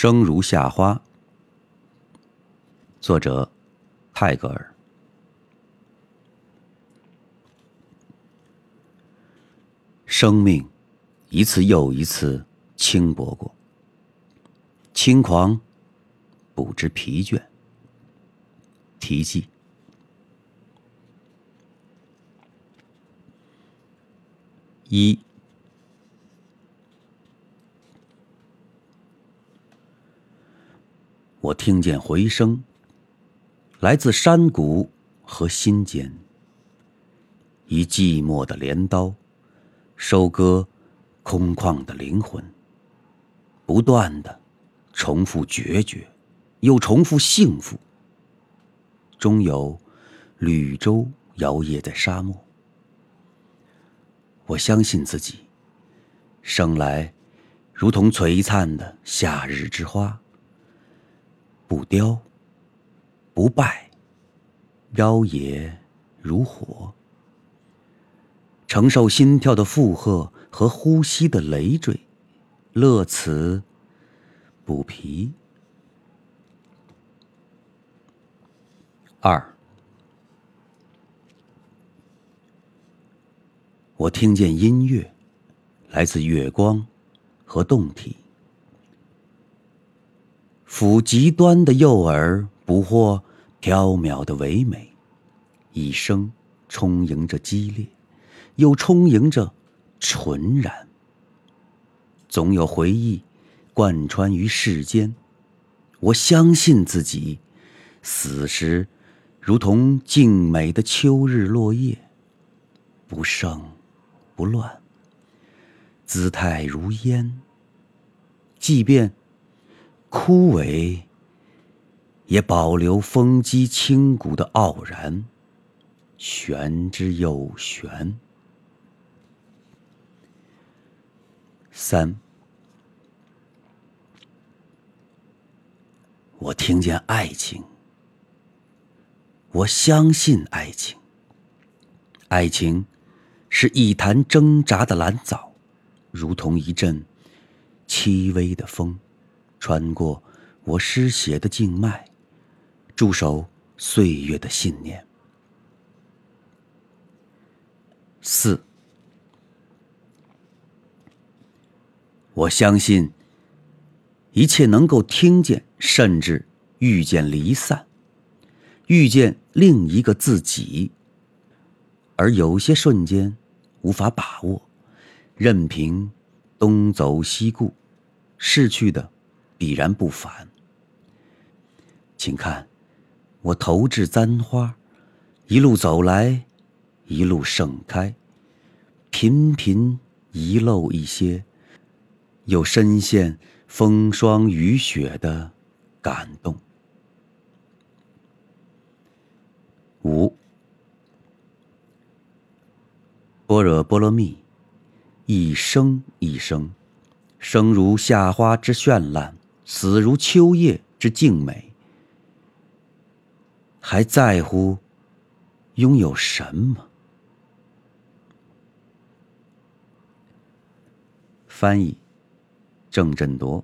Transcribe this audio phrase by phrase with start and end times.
[0.00, 1.02] 生如夏花，
[3.00, 3.50] 作者
[4.14, 4.72] 泰戈尔。
[10.06, 10.64] 生命
[11.30, 13.52] 一次又一次轻薄过，
[14.94, 15.60] 轻狂
[16.54, 17.42] 不知疲倦。
[19.00, 19.48] 题记：
[24.84, 25.18] 一。
[31.40, 32.64] 我听见回声，
[33.78, 34.90] 来自山谷
[35.22, 36.12] 和心间。
[37.66, 39.14] 以寂寞的镰刀，
[39.94, 40.66] 收割
[41.22, 42.44] 空旷的灵魂。
[43.64, 44.40] 不断的
[44.92, 46.08] 重复决绝，
[46.58, 47.78] 又重复幸福。
[49.16, 49.78] 终有
[50.38, 52.34] 绿洲摇曳在沙漠。
[54.46, 55.46] 我相信自己，
[56.42, 57.12] 生来
[57.72, 60.18] 如同璀璨的夏日之花。
[61.68, 62.18] 不凋，
[63.34, 63.90] 不败，
[64.94, 65.70] 妖冶
[66.22, 66.94] 如火，
[68.66, 72.00] 承受心跳的负荷和呼吸的累赘，
[72.72, 73.62] 乐此
[74.64, 75.30] 不疲。
[79.20, 79.54] 二，
[83.98, 85.12] 我听见音乐，
[85.90, 86.86] 来自月光
[87.44, 88.16] 和动体。
[90.68, 93.24] 抚极端的诱饵，捕获
[93.62, 94.92] 缥缈的唯美，
[95.72, 96.30] 一生
[96.68, 97.86] 充盈着激烈，
[98.56, 99.50] 又充盈着
[99.98, 100.86] 纯然。
[102.28, 103.22] 总有回忆
[103.72, 105.14] 贯穿于世间。
[106.00, 107.38] 我相信自己，
[108.02, 108.86] 死时
[109.40, 111.98] 如同静美的秋日落叶，
[113.08, 113.72] 不盛
[114.36, 114.70] 不乱，
[116.04, 117.40] 姿态如烟。
[118.58, 119.14] 即便。
[120.10, 121.02] 枯萎，
[122.26, 125.24] 也保留风肌清骨的傲然，
[126.16, 128.18] 玄之又玄。
[131.70, 132.18] 三，
[136.38, 137.62] 我听见爱情，
[139.52, 140.98] 我相信爱情。
[142.28, 142.86] 爱情
[143.48, 145.52] 是一潭挣扎的蓝藻，
[146.10, 147.04] 如同一阵
[147.86, 148.98] 轻微的风。
[149.68, 150.22] 穿过
[150.64, 152.08] 我失血的静脉，
[152.96, 153.46] 驻守
[153.76, 155.06] 岁月的信念。
[158.22, 158.64] 四，
[162.32, 163.12] 我相信
[164.32, 166.46] 一切能够听见，甚至
[166.78, 167.84] 遇见离散，
[168.86, 170.92] 遇见另一个自己。
[172.16, 173.36] 而有些瞬间
[173.82, 174.62] 无法把握，
[175.36, 176.10] 任凭
[176.58, 177.74] 东走西顾，
[178.38, 179.10] 逝去的。
[179.58, 180.48] 必然不凡。
[182.16, 182.66] 请看，
[183.42, 184.76] 我投掷簪花，
[185.48, 186.44] 一路走来，
[187.06, 188.14] 一路盛开，
[189.10, 189.98] 频频
[190.32, 191.44] 遗漏一些，
[192.46, 195.52] 又深陷风霜雨雪的
[196.00, 196.56] 感动。
[200.02, 200.34] 五，
[203.46, 204.38] 般若波罗蜜，
[205.26, 206.70] 一生一生，
[207.38, 209.37] 生如夏花之绚烂。
[209.70, 211.70] 死如秋叶之静美，
[213.80, 214.78] 还在乎
[215.74, 216.88] 拥有什么？
[221.46, 221.98] 翻译：
[222.90, 223.62] 郑振铎。